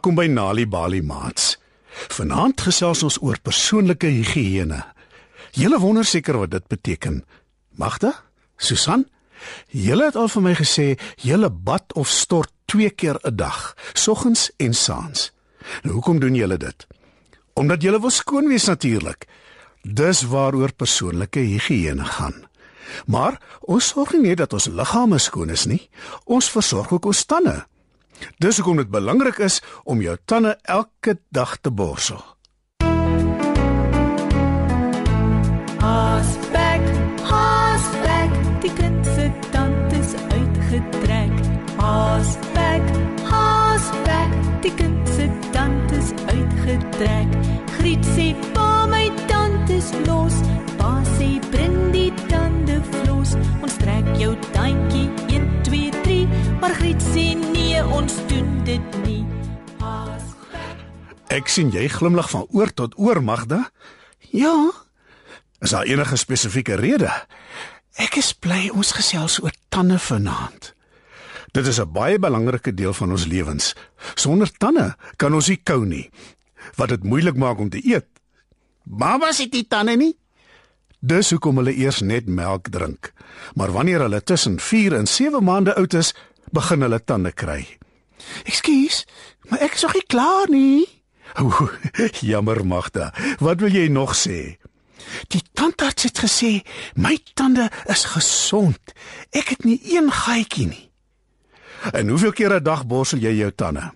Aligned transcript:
Welkom 0.00 0.16
by 0.16 0.30
Nali 0.32 0.64
Bali 0.64 1.02
Mats. 1.04 1.58
Vanaand 2.16 2.62
gesels 2.64 3.02
ons 3.04 3.18
oor 3.20 3.36
persoonlike 3.44 4.08
higiëne. 4.08 4.78
Julle 5.52 5.76
wonder 5.76 6.06
seker 6.08 6.38
wat 6.40 6.54
dit 6.54 6.64
beteken. 6.72 7.18
Magda? 7.76 8.14
Susan? 8.56 9.04
Julle 9.68 10.06
het 10.08 10.16
al 10.16 10.32
vir 10.32 10.44
my 10.46 10.54
gesê 10.56 10.86
julle 11.20 11.50
bad 11.52 11.92
of 12.00 12.08
stort 12.08 12.48
twee 12.64 12.88
keer 12.88 13.20
'n 13.28 13.36
dag, 13.36 13.76
soggens 13.92 14.48
en 14.56 14.72
saans. 14.72 15.32
Nou 15.82 15.92
hoekom 16.00 16.18
doen 16.18 16.34
julle 16.34 16.56
dit? 16.56 16.86
Omdat 17.52 17.82
julle 17.82 18.00
wil 18.00 18.10
skoon 18.10 18.48
wees 18.48 18.64
natuurlik. 18.72 19.28
Dis 19.82 20.22
waaroor 20.22 20.72
persoonlike 20.72 21.40
higiëne 21.40 22.04
gaan. 22.04 22.48
Maar 23.06 23.36
ons 23.60 23.88
sorg 23.88 24.12
nie 24.12 24.32
net 24.32 24.38
dat 24.38 24.52
ons 24.52 24.66
liggame 24.66 25.18
skoon 25.18 25.50
is 25.50 25.66
nie, 25.66 25.90
ons 26.24 26.50
versorg 26.50 26.90
ook 26.92 27.04
ons 27.04 27.24
tande. 27.24 27.66
Dis 28.38 28.56
hoekom 28.56 28.76
dit 28.76 28.90
belangrik 28.90 29.38
is 29.38 29.60
om 29.84 30.00
jou 30.02 30.16
tande 30.24 30.58
elke 30.62 31.18
dag 31.28 31.56
te 31.60 31.70
borsel. 31.70 32.20
Haasbek, 35.80 36.86
haasbek, 37.30 38.34
die 38.60 38.72
kind 38.76 39.06
se 39.14 39.30
tand 39.50 39.92
is 39.92 40.14
uitgetrek. 40.28 41.36
Haasbek, 41.80 42.90
haasbek, 43.30 44.34
die 44.62 44.74
kind 44.74 45.08
se 45.16 45.30
tand 45.52 45.92
is 45.96 46.12
uitgetrek. 46.26 47.36
Griet 47.78 48.04
sê 48.14 48.30
pa 48.52 48.86
my 48.92 49.06
tand 49.26 49.70
is 49.72 49.92
los. 50.06 50.36
Pa 50.76 50.98
sê 51.16 51.32
bring 51.50 51.78
die 51.96 52.10
tande 52.28 52.80
vlos. 52.90 53.36
Ons 53.64 53.80
trek 53.80 54.12
jou 54.20 54.34
tandjie 54.52 55.08
1 55.32 55.48
2 55.70 55.79
Ek 61.30 61.48
sien 61.50 61.70
jy 61.70 61.86
glimlag 61.92 62.30
van 62.32 62.46
oor 62.50 62.72
tot 62.74 62.96
oor, 62.98 63.20
Magda. 63.22 63.68
Ja, 64.34 64.54
Is 65.60 65.70
daar 65.74 65.84
enige 65.84 66.16
spesifieke 66.16 66.74
rede? 66.80 67.10
ek 68.00 68.14
is 68.16 68.30
bly 68.32 68.70
ons 68.72 68.92
gesels 68.96 69.34
oor 69.42 69.52
tande 69.68 69.98
vanaand. 70.00 70.70
Dit 71.52 71.66
is 71.66 71.78
'n 71.80 71.92
baie 71.92 72.18
belangrike 72.18 72.72
deel 72.74 72.92
van 72.94 73.10
ons 73.10 73.26
lewens. 73.26 73.74
Sonder 74.14 74.48
tande 74.58 74.96
kan 75.16 75.34
ons 75.34 75.48
nie 75.48 75.56
kou 75.62 75.84
nie, 75.84 76.10
wat 76.76 76.88
dit 76.88 77.02
moeilik 77.04 77.36
maak 77.36 77.58
om 77.58 77.68
te 77.68 77.80
eet. 77.84 78.06
Babas 78.84 79.38
het 79.38 79.52
nie 79.52 79.66
tande 79.68 79.96
nie. 79.96 80.16
Dis 81.00 81.30
hoekom 81.30 81.56
hulle 81.56 81.74
eers 81.76 82.00
net 82.00 82.26
melk 82.26 82.68
drink. 82.70 83.12
Maar 83.54 83.72
wanneer 83.72 84.00
hulle 84.00 84.22
tussen 84.22 84.60
4 84.60 84.94
en 84.94 85.06
7 85.06 85.44
maande 85.44 85.74
oud 85.74 85.94
is, 85.94 86.14
begin 86.52 86.80
hulle 86.80 87.04
tande 87.04 87.32
kry. 87.32 87.78
Ekskuus, 88.44 89.06
maar 89.48 89.60
ek 89.60 89.74
is 89.74 89.82
nog 89.82 89.92
nie 89.94 90.06
klaar 90.06 90.48
nie. 90.48 90.88
Oeh, 91.38 91.70
jammer 92.20 92.66
Magda. 92.66 93.14
Wat 93.38 93.60
wil 93.60 93.70
jy 93.70 93.88
nog 93.88 94.16
sê? 94.16 94.56
Die 95.32 95.42
tandarts 95.52 96.02
het 96.02 96.18
gesê 96.18 96.60
my 96.94 97.18
tande 97.34 97.70
is 97.90 98.04
gesond. 98.04 98.94
Ek 99.30 99.54
het 99.54 99.64
nie 99.64 99.80
een 99.94 100.10
gaatjie 100.12 100.66
nie. 100.66 100.86
En 101.92 102.08
hoeveel 102.08 102.32
keer 102.32 102.54
'n 102.54 102.62
dag 102.62 102.86
borsel 102.86 103.18
jy 103.18 103.32
jou 103.34 103.52
tande? 103.54 103.92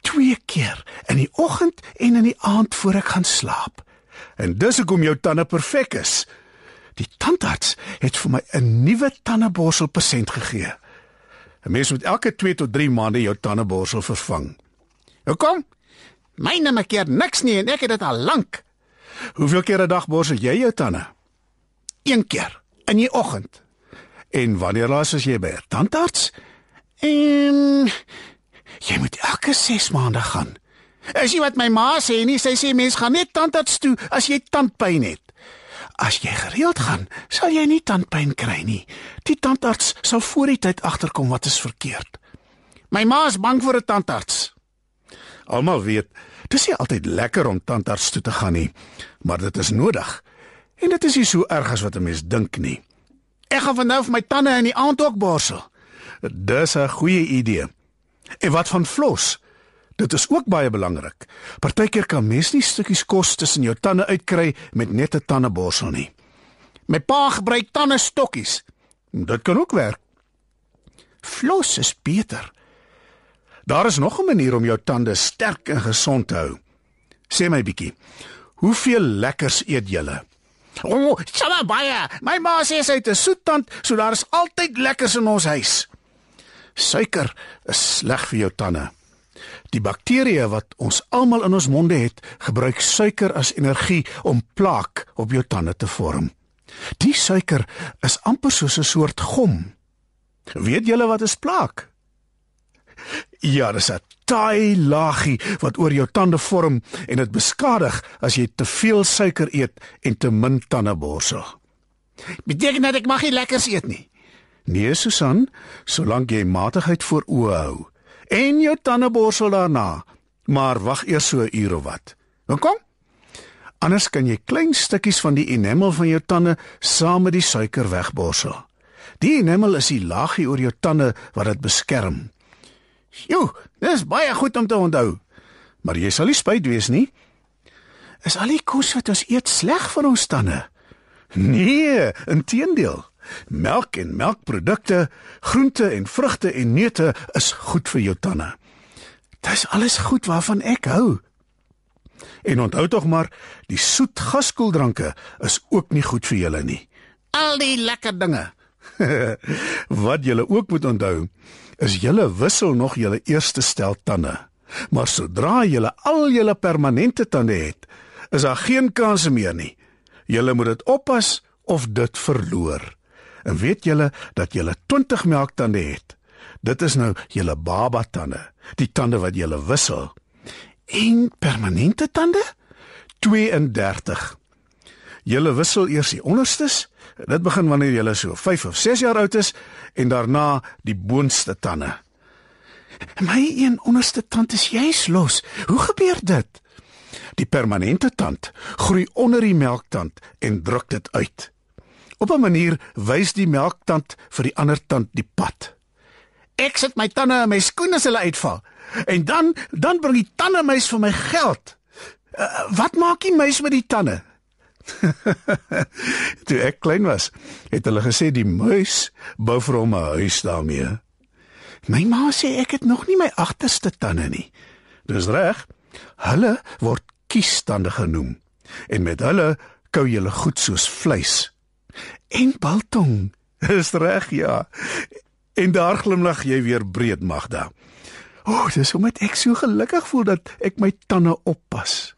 Twee 0.00 0.36
keer, 0.44 0.84
in 1.06 1.16
die 1.16 1.28
oggend 1.32 1.80
en 1.96 2.16
in 2.16 2.22
die 2.22 2.38
aand 2.38 2.74
voor 2.74 2.94
ek 2.94 3.08
gaan 3.08 3.24
slaap. 3.24 3.82
En 4.36 4.58
dis 4.58 4.76
hoekom 4.76 5.02
jou 5.02 5.18
tande 5.20 5.44
perfek 5.44 5.94
is. 5.94 6.26
Die 6.94 7.08
tandarts 7.16 7.76
het 7.98 8.16
vir 8.16 8.30
my 8.30 8.40
'n 8.52 8.82
nuwe 8.82 9.10
tandeborsel 9.22 9.88
persent 9.88 10.30
gegee. 10.30 10.72
'n 11.62 11.70
Mens 11.70 11.90
moet 11.90 12.02
elke 12.02 12.34
2 12.34 12.54
tot 12.54 12.72
3 12.72 12.90
maande 12.90 13.22
jou 13.22 13.36
tandeborsel 13.40 14.02
vervang. 14.02 14.56
Hoekom? 15.24 15.64
Myne 16.38 16.72
maak 16.72 16.88
keer 16.88 17.08
niks 17.10 17.42
nie 17.42 17.58
en 17.58 17.68
ek 17.68 17.80
het 17.86 17.96
dit 17.96 18.02
al 18.02 18.18
lank. 18.22 18.62
Hoeveel 19.34 19.62
keer 19.62 19.82
'n 19.82 19.88
dag 19.88 20.06
borsel 20.06 20.36
jy 20.36 20.58
jou 20.58 20.72
tande? 20.72 21.06
Een 22.02 22.26
keer 22.26 22.60
in 22.84 22.96
die 22.96 23.12
oggend. 23.12 23.62
En 24.30 24.58
wanneer 24.58 24.88
laas 24.88 25.12
was 25.12 25.24
jy 25.24 25.38
by 25.38 25.48
'n 25.48 25.62
tandarts? 25.68 26.32
En 27.00 27.90
jy 28.78 28.98
moet 28.98 29.16
elke 29.16 29.52
6 29.52 29.90
maande 29.90 30.20
gaan. 30.20 30.56
Is 31.12 31.32
jy 31.32 31.40
wat 31.40 31.56
my 31.56 31.68
ma 31.68 31.98
sê 32.00 32.24
nie? 32.24 32.38
Sy 32.38 32.54
sê 32.56 32.74
mens 32.74 32.94
gaan 32.94 33.12
net 33.12 33.32
tandarts 33.32 33.78
toe 33.78 33.96
as 34.10 34.26
jy 34.26 34.40
tandpyn 34.50 35.02
het. 35.02 35.20
As 35.96 36.20
jy 36.22 36.30
gereeld 36.30 36.78
gaan, 36.78 37.08
sal 37.28 37.50
jy 37.50 37.64
nie 37.66 37.82
tandpyn 37.82 38.34
kry 38.34 38.62
nie. 38.62 38.86
Die 39.22 39.36
tandarts 39.36 39.94
sal 40.02 40.20
voor 40.20 40.46
die 40.46 40.58
tyd 40.58 40.82
agterkom 40.82 41.28
wat 41.28 41.46
is 41.46 41.60
verkeerd. 41.60 42.18
My 42.90 43.04
ma 43.04 43.26
is 43.26 43.40
bang 43.40 43.62
vir 43.62 43.76
'n 43.76 43.84
tandarts. 43.84 44.57
Almal 45.48 45.82
weet, 45.82 46.08
dis 46.52 46.66
nie 46.68 46.76
altyd 46.76 47.06
lekker 47.06 47.46
om 47.48 47.60
tandarts 47.64 48.10
toe 48.12 48.22
te 48.22 48.32
gaan 48.36 48.52
nie, 48.52 48.68
maar 49.24 49.40
dit 49.40 49.56
is 49.56 49.70
nodig. 49.72 50.10
En 50.76 50.92
dit 50.92 51.04
is 51.04 51.16
nie 51.16 51.24
so 51.24 51.46
erg 51.48 51.72
as 51.72 51.82
wat 51.82 51.96
'n 51.96 52.02
mens 52.02 52.22
dink 52.22 52.58
nie. 52.58 52.82
Ek 53.48 53.62
gaan 53.64 53.74
van 53.74 53.86
nou 53.86 54.02
vir 54.04 54.12
my 54.12 54.22
tande 54.22 54.50
in 54.50 54.64
die 54.64 54.76
aand 54.76 55.00
ook 55.00 55.16
borsel. 55.16 55.62
Dis 56.20 56.76
'n 56.76 56.88
goeie 56.88 57.26
idee. 57.26 57.66
En 58.38 58.50
wat 58.52 58.68
van 58.68 58.86
flos? 58.86 59.38
Dit 59.96 60.12
is 60.12 60.30
ook 60.30 60.44
baie 60.44 60.70
belangrik. 60.70 61.26
Partykeer 61.58 62.06
kan 62.06 62.26
mens 62.26 62.52
nie 62.52 62.62
stukkies 62.62 63.04
kos 63.04 63.34
tussen 63.34 63.62
jou 63.62 63.74
tande 63.80 64.06
uitkry 64.06 64.54
met 64.72 64.92
net 64.92 65.14
'n 65.14 65.24
tandeborsel 65.26 65.90
nie. 65.90 66.10
My 66.86 67.00
pa 67.00 67.30
gebruik 67.30 67.68
tande 67.72 67.98
stokkies. 67.98 68.64
Dit 69.10 69.42
kan 69.42 69.58
ook 69.58 69.70
werk. 69.70 69.98
Flos 71.20 71.78
is 71.78 71.94
beter. 72.02 72.52
Daar 73.68 73.86
is 73.86 73.98
nog 73.98 74.18
'n 74.20 74.24
manier 74.24 74.54
om 74.54 74.64
jou 74.64 74.78
tande 74.84 75.14
sterk 75.14 75.68
en 75.68 75.80
gesond 75.80 76.26
te 76.26 76.34
hou. 76.34 76.58
Sê 77.28 77.48
my 77.48 77.62
bietjie, 77.62 77.94
hoeveel 78.54 79.00
lekkers 79.00 79.62
eet 79.66 79.88
julle? 79.88 80.24
O, 80.82 81.10
oh, 81.10 81.18
sommer 81.32 81.64
baie. 81.66 82.08
My 82.20 82.38
ma 82.38 82.62
sê 82.62 82.80
sy 82.82 82.92
het 82.92 83.08
'n 83.08 83.14
soet 83.14 83.44
tand, 83.44 83.70
so 83.82 83.96
daar 83.96 84.12
is 84.12 84.24
altyd 84.30 84.76
lekkers 84.76 85.14
in 85.16 85.26
ons 85.26 85.44
huis. 85.44 85.88
Suiker 86.74 87.36
is 87.64 87.96
sleg 87.96 88.26
vir 88.28 88.38
jou 88.38 88.50
tande. 88.54 88.90
Die 89.70 89.80
bakterieë 89.80 90.48
wat 90.48 90.74
ons 90.76 91.02
almal 91.08 91.44
in 91.44 91.54
ons 91.54 91.68
monde 91.68 91.94
het, 91.94 92.26
gebruik 92.38 92.80
suiker 92.80 93.32
as 93.32 93.54
energie 93.54 94.06
om 94.22 94.46
plaak 94.54 95.06
op 95.14 95.30
jou 95.30 95.44
tande 95.46 95.76
te 95.76 95.86
vorm. 95.86 96.30
Die 96.96 97.14
suiker 97.14 97.68
is 98.00 98.18
amper 98.22 98.50
soos 98.50 98.78
'n 98.78 98.84
soort 98.84 99.20
gom. 99.20 99.74
Weet 100.54 100.86
julle 100.86 101.06
wat 101.06 101.22
is 101.22 101.34
plaak? 101.34 101.88
Ja, 103.40 103.72
dis 103.72 103.90
'n 103.90 104.00
taai 104.24 104.76
laagie 104.76 105.40
wat 105.60 105.78
oor 105.78 105.92
jou 105.92 106.06
tande 106.12 106.38
vorm 106.38 106.82
en 107.06 107.16
dit 107.16 107.30
beskadig 107.30 108.04
as 108.20 108.34
jy 108.34 108.48
te 108.54 108.64
veel 108.64 109.04
suiker 109.04 109.48
eet 109.52 109.72
en 110.02 110.16
te 110.16 110.30
min 110.30 110.60
tande 110.68 110.94
borsel. 110.96 111.44
Beteken 112.44 112.82
dit 112.82 112.94
ek 112.94 113.06
mag 113.06 113.22
nie 113.22 113.32
lekkers 113.32 113.66
eet 113.66 113.86
nie. 113.86 114.08
Nee, 114.64 114.94
Susan, 114.94 115.48
solank 115.84 116.30
jy 116.30 116.44
matigheid 116.44 117.04
voor 117.04 117.24
oë 117.26 117.54
hou 117.56 117.86
en 118.28 118.60
jou 118.60 118.76
tande 118.82 119.10
borsel 119.10 119.50
daarna, 119.50 120.04
maar 120.44 120.78
wag 120.84 121.06
eers 121.06 121.28
so 121.28 121.40
'n 121.40 121.48
uur 121.52 121.74
of 121.76 121.82
wat. 121.82 122.14
Hoekom? 122.46 122.76
Anders 123.78 124.08
kan 124.10 124.26
jy 124.26 124.38
klein 124.44 124.74
stukkies 124.74 125.20
van 125.20 125.34
die 125.34 125.46
enamel 125.54 125.92
van 125.92 126.08
jou 126.08 126.20
tande 126.26 126.56
saam 126.80 127.22
met 127.22 127.32
die 127.32 127.44
suiker 127.44 127.88
wegborsel. 127.90 128.56
Die 129.18 129.38
enamel 129.38 129.78
is 129.78 129.86
die 129.86 130.04
laagie 130.04 130.48
oor 130.48 130.58
jou 130.58 130.72
tande 130.80 131.14
wat 131.34 131.44
dit 131.44 131.60
beskerm. 131.60 132.30
Sjoe, 133.24 133.50
dis 133.82 134.04
baie 134.06 134.34
goed 134.34 134.56
om 134.56 134.66
te 134.66 134.76
onthou. 134.76 135.18
Maar 135.82 135.98
jy 135.98 136.10
sal 136.14 136.30
nie 136.30 136.36
spyt 136.36 136.66
wees 136.68 136.90
nie. 136.92 137.06
Is 138.26 138.36
al 138.38 138.50
die 138.52 138.62
kos 138.64 138.94
wat 138.98 139.10
ons 139.12 139.24
eet 139.30 139.50
sleg 139.50 139.90
vir 139.94 140.08
ons 140.10 140.26
tande? 140.30 140.64
Nee, 141.34 142.10
inteendeel. 142.30 143.04
Melk 143.52 143.98
en 144.00 144.14
melkprodukte, 144.16 145.08
groente 145.40 145.90
en 145.92 146.06
vrugte 146.08 146.52
en 146.52 146.74
neute 146.74 147.12
is 147.36 147.52
goed 147.68 147.88
vir 147.92 148.04
jou 148.06 148.16
tande. 148.16 148.52
Dis 149.44 149.66
alles 149.74 149.98
goed 150.08 150.26
waarvan 150.26 150.62
ek 150.66 150.88
hou. 150.90 151.18
En 152.42 152.60
onthou 152.64 152.86
tog 152.88 153.06
maar, 153.06 153.30
die 153.70 153.78
soet 153.78 154.20
gaskoeldranke 154.20 155.12
is 155.44 155.60
ook 155.70 155.92
nie 155.94 156.02
goed 156.02 156.26
vir 156.26 156.38
julle 156.38 156.62
nie. 156.64 156.80
Al 157.36 157.58
die 157.60 157.76
lekker 157.78 158.16
dinge. 158.18 158.48
Wat 160.06 160.24
julle 160.24 160.48
ook 160.48 160.70
moet 160.72 160.84
onthou, 160.84 161.28
is 161.78 162.00
julle 162.02 162.26
wissel 162.38 162.74
nog 162.74 162.96
julle 162.98 163.20
eerste 163.24 163.62
stel 163.62 163.96
tande. 164.02 164.34
Maar 164.90 165.08
sodra 165.08 165.64
julle 165.64 165.92
al 166.06 166.28
julle 166.30 166.54
permanente 166.54 167.28
tande 167.28 167.56
het, 167.56 167.86
is 168.30 168.44
daar 168.44 168.56
geen 168.56 168.92
kans 168.92 169.28
meer 169.28 169.54
nie. 169.54 169.76
Julle 170.26 170.54
moet 170.54 170.74
dit 170.74 170.84
oppas 170.84 171.38
of 171.64 171.86
dit 171.88 172.18
verloor. 172.18 172.82
En 173.42 173.56
weet 173.56 173.84
julle 173.84 174.10
dat 174.36 174.52
julle 174.52 174.74
20 174.86 175.24
melktande 175.24 175.80
het? 175.80 176.16
Dit 176.60 176.82
is 176.82 176.98
nou 176.98 177.14
julle 177.32 177.56
baba 177.56 178.02
tande, 178.04 178.40
die 178.76 178.90
tande 178.92 179.20
wat 179.22 179.36
julle 179.38 179.60
wissel. 179.64 180.10
En 180.84 181.28
permanente 181.38 182.10
tande? 182.12 182.42
32. 183.24 184.36
Julle 185.28 185.52
wissel 185.58 185.90
eers 185.92 186.14
die 186.14 186.22
onderstes. 186.24 186.86
Dit 187.28 187.42
begin 187.44 187.68
wanneer 187.68 187.92
jy 187.92 188.14
so 188.16 188.34
5 188.34 188.64
of 188.70 188.76
6 188.76 189.02
jaar 189.04 189.18
oud 189.20 189.34
is 189.34 189.52
en 189.94 190.08
daarna 190.08 190.62
die 190.82 190.96
boonste 190.96 191.56
tande. 191.58 191.98
My 193.20 193.42
een 193.56 193.76
onderste 193.84 194.24
tand 194.28 194.52
is 194.52 194.68
juis 194.72 195.06
los. 195.06 195.42
Hoe 195.66 195.78
gebeur 195.78 196.16
dit? 196.22 196.62
Die 197.34 197.46
permanente 197.46 198.10
tand 198.10 198.52
groei 198.76 199.06
onder 199.12 199.40
die 199.40 199.54
melktand 199.54 200.20
en 200.38 200.62
druk 200.62 200.88
dit 200.88 201.08
uit. 201.12 201.52
Op 202.18 202.30
'n 202.30 202.40
manier 202.40 202.80
wys 202.94 203.32
die 203.32 203.46
melktand 203.46 204.16
vir 204.28 204.42
die 204.44 204.56
ander 204.56 204.80
tand 204.86 205.08
die 205.12 205.28
pad. 205.34 205.76
Ek 206.56 206.76
sit 206.76 206.96
my 206.96 207.08
tande 207.08 207.42
in 207.42 207.48
my 207.48 207.60
skoene 207.60 207.94
as 207.94 208.04
hulle 208.04 208.18
uitval. 208.18 208.62
En 209.06 209.24
dan 209.24 209.54
dan 209.70 210.00
bring 210.00 210.14
die 210.14 210.30
tandemuis 210.34 210.88
vir 210.88 210.98
my 210.98 211.12
geld. 211.12 211.76
Uh, 212.38 212.70
wat 212.70 212.96
maak 212.96 213.20
die 213.20 213.34
muis 213.34 213.60
met 213.60 213.70
die 213.70 213.86
tande? 213.86 214.22
Toe 216.46 216.58
ek 216.64 216.80
klein 216.80 217.06
was, 217.08 217.30
het 217.72 217.84
hulle 217.88 218.02
gesê 218.04 218.30
die 218.34 218.46
muis 218.46 219.10
bou 219.36 219.60
vir 219.60 219.78
hom 219.80 219.94
'n 219.94 220.18
huis 220.18 220.40
daarmee. 220.46 220.98
My 221.88 222.04
ma 222.04 222.28
sê 222.34 222.58
ek 222.60 222.78
het 222.78 222.84
nog 222.84 223.06
nie 223.06 223.16
my 223.16 223.30
agterste 223.36 223.90
tande 223.90 224.28
nie. 224.28 224.52
Dis 225.06 225.26
reg. 225.26 225.66
Hulle 226.16 226.58
word 226.84 227.02
kiestande 227.26 227.90
genoem 227.90 228.36
en 228.88 229.02
met 229.02 229.20
hulle 229.24 229.56
kou 229.90 230.04
jy 230.08 230.20
goed 230.30 230.58
soos 230.60 230.88
vleis. 230.88 231.52
En 232.28 232.52
biltong. 232.60 233.32
Dis 233.68 233.92
reg, 233.92 234.30
ja. 234.30 234.68
En 235.54 235.72
daar 235.72 235.96
glimlag 235.96 236.44
jy 236.44 236.62
weer 236.62 236.84
breed 236.86 237.22
Magda. 237.22 237.70
O, 238.44 238.52
oh, 238.52 238.68
dis 238.72 238.94
omdat 238.94 239.18
ek 239.24 239.34
so 239.36 239.56
gelukkig 239.58 240.06
voel 240.08 240.24
dat 240.24 240.52
ek 240.64 240.78
my 240.80 240.92
tande 241.10 241.34
oppas. 241.44 242.14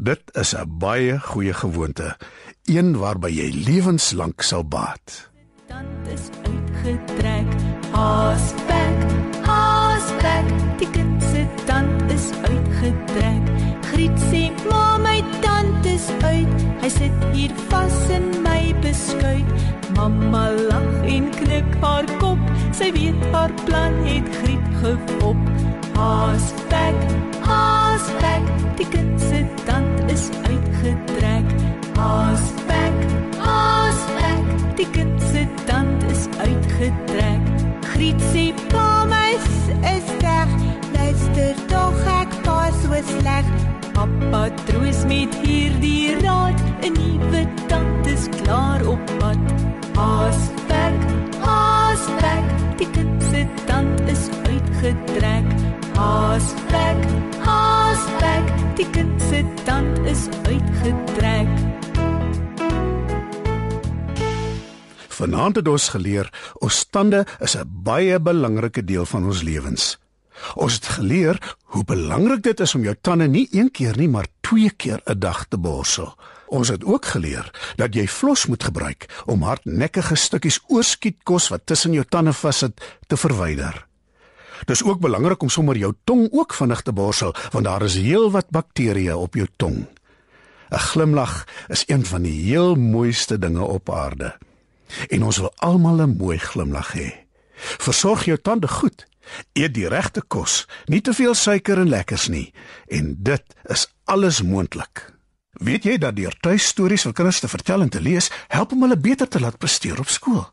Dit 0.00 0.20
is 0.32 0.54
'n 0.54 0.78
baie 0.78 1.18
goeie 1.18 1.52
gewoonte, 1.52 2.16
een 2.64 2.98
waarby 2.98 3.28
jy 3.28 3.50
lewenslank 3.66 4.42
sal 4.42 4.64
baat. 4.64 5.30
Tand 5.66 6.06
is 6.06 6.30
uitgetrek, 6.42 7.50
haasbek, 7.90 8.98
haasbek, 9.42 10.46
die 10.78 10.90
kind 10.90 11.22
se 11.22 11.46
tand 11.64 12.12
is 12.12 12.30
uitgetrek. 12.30 13.42
Griet 13.90 14.18
sê, 14.30 14.52
"Ma, 14.70 14.96
my 14.96 15.24
tand 15.40 15.86
is 15.86 16.06
uit. 16.22 16.62
Hy 16.80 16.88
sit 16.88 17.18
hier 17.32 17.50
vas 17.68 18.08
in 18.08 18.42
my 18.42 18.74
beskuit." 18.80 19.46
Mamma 19.94 20.50
lag 20.50 21.04
en 21.04 21.30
knik 21.30 21.74
haar 21.80 22.06
kop. 22.18 22.38
Sy 22.72 22.92
weet 22.92 23.24
haar 23.32 23.52
plan 23.64 23.94
het 24.04 24.36
Griet 24.42 24.68
gevop. 24.80 25.36
Haasbek, 25.92 26.98
haasbek, 27.40 28.44
die 28.76 28.88
kind 28.88 29.20
se 29.20 29.47
die 58.78 58.86
kind 58.94 59.22
se 59.26 59.40
tand 59.66 59.98
is 60.06 60.28
uitgetrek. 60.46 61.50
Vanaand 65.18 65.58
het 65.58 65.68
ons 65.68 65.88
geleer 65.90 66.28
ons 66.62 66.84
tande 66.94 67.24
is 67.42 67.56
'n 67.56 67.66
baie 67.66 68.20
belangrike 68.20 68.84
deel 68.84 69.06
van 69.06 69.26
ons 69.26 69.42
lewens. 69.42 69.98
Ons 70.54 70.74
het 70.74 70.86
geleer 70.86 71.56
hoe 71.74 71.84
belangrik 71.84 72.42
dit 72.42 72.60
is 72.60 72.74
om 72.74 72.82
jou 72.82 72.94
tande 73.00 73.26
nie 73.28 73.48
een 73.50 73.70
keer 73.70 73.96
nie, 73.96 74.08
maar 74.08 74.26
twee 74.40 74.70
keer 74.70 75.00
'n 75.04 75.18
dag 75.18 75.46
te 75.48 75.58
borsel. 75.58 76.14
Ons 76.46 76.68
het 76.68 76.84
ook 76.84 77.04
geleer 77.04 77.74
dat 77.76 77.94
jy 77.94 78.06
flos 78.06 78.46
moet 78.46 78.64
gebruik 78.64 79.22
om 79.26 79.42
hardnekkige 79.42 80.14
stukkies 80.14 80.60
oorskietkos 80.66 81.48
wat 81.48 81.66
tussen 81.66 81.92
jou 81.92 82.04
tande 82.08 82.32
vassit 82.32 82.80
te 83.06 83.16
verwyder. 83.16 83.87
Dis 84.64 84.82
ook 84.82 85.00
belangrik 85.00 85.42
om 85.42 85.48
sommer 85.48 85.76
jou 85.76 85.92
tong 86.04 86.28
ook 86.32 86.54
vinnig 86.54 86.82
te 86.82 86.92
borsel 86.92 87.34
want 87.50 87.64
daar 87.64 87.82
is 87.82 87.94
heelwat 87.94 88.50
bakterieë 88.50 89.14
op 89.14 89.34
jou 89.34 89.46
tong. 89.56 89.86
'n 90.70 90.78
Glimlag 90.78 91.44
is 91.68 91.84
een 91.86 92.04
van 92.06 92.22
die 92.22 92.42
heel 92.42 92.74
mooiste 92.74 93.38
dinge 93.38 93.64
op 93.64 93.90
aarde. 93.90 94.36
En 95.08 95.24
ons 95.24 95.36
wil 95.36 95.52
almal 95.56 96.00
'n 96.00 96.16
mooi 96.16 96.38
glimlag 96.38 96.92
hê. 96.92 97.12
Versorg 97.58 98.24
jou 98.24 98.38
tande 98.38 98.68
goed. 98.68 99.06
Eet 99.52 99.74
die 99.74 99.88
regte 99.88 100.22
kos, 100.22 100.66
nie 100.86 101.00
te 101.00 101.12
veel 101.12 101.34
suiker 101.34 101.78
en 101.78 101.88
lekkers 101.88 102.28
nie, 102.28 102.52
en 102.86 103.16
dit 103.18 103.42
is 103.64 103.86
alles 104.04 104.42
moontlik. 104.42 105.12
Weet 105.52 105.84
jy 105.84 105.98
dat 105.98 106.16
deur 106.16 106.36
tuistories 106.40 107.02
vir 107.02 107.12
kinders 107.12 107.40
te 107.40 107.48
vertel 107.48 107.80
en 107.80 107.88
te 107.88 108.00
lees, 108.00 108.30
help 108.48 108.72
om 108.72 108.82
hulle 108.82 108.96
beter 108.96 109.28
te 109.28 109.40
laat 109.40 109.58
presteer 109.58 109.98
op 109.98 110.08
skool? 110.08 110.46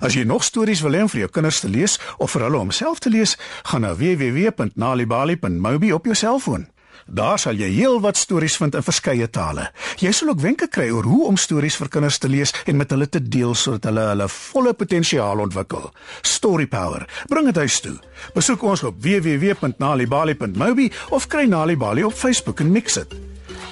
As 0.00 0.14
jy 0.14 0.24
nog 0.24 0.44
stories 0.44 0.82
wil 0.84 0.92
hê 0.96 1.02
om 1.02 1.08
vir 1.08 1.24
jou 1.24 1.30
kinders 1.38 1.60
te 1.60 1.68
lees 1.68 1.98
of 2.18 2.30
vir 2.34 2.46
hulle 2.48 2.58
om 2.58 2.70
self 2.70 2.98
te 2.98 3.10
lees, 3.10 3.36
gaan 3.70 3.84
na 3.84 3.94
www.nalibali.mobi 3.94 5.92
op 5.92 6.04
jou 6.04 6.14
selfoon. 6.16 6.68
Daar 7.06 7.38
sal 7.38 7.58
jy 7.60 7.68
heelwat 7.68 8.16
stories 8.16 8.56
vind 8.56 8.74
in 8.78 8.84
verskeie 8.84 9.26
tale. 9.28 9.66
Jy 10.00 10.12
sal 10.16 10.32
ook 10.32 10.40
wenke 10.40 10.68
kry 10.72 10.88
oor 10.88 11.04
hoe 11.04 11.26
om 11.28 11.36
stories 11.36 11.76
vir 11.76 11.90
kinders 11.92 12.18
te 12.18 12.30
lees 12.32 12.54
en 12.64 12.80
met 12.80 12.90
hulle 12.90 13.08
te 13.08 13.20
deel 13.20 13.52
sodat 13.54 13.90
hulle 13.90 14.06
hulle 14.12 14.28
volle 14.32 14.72
potensiaal 14.72 15.44
ontwikkel. 15.44 15.90
Story 16.22 16.66
Power. 16.66 17.04
Bring 17.28 17.52
dit 17.52 17.60
huis 17.60 17.80
toe. 17.84 17.98
Besoek 18.34 18.64
ons 18.64 18.86
op 18.88 18.96
www.nalibali.mobi 19.04 20.90
of 21.10 21.28
kry 21.28 21.44
Nalibali 21.44 22.08
op 22.08 22.16
Facebook 22.16 22.64
en 22.64 22.72
mix 22.72 23.00
dit. 23.02 23.33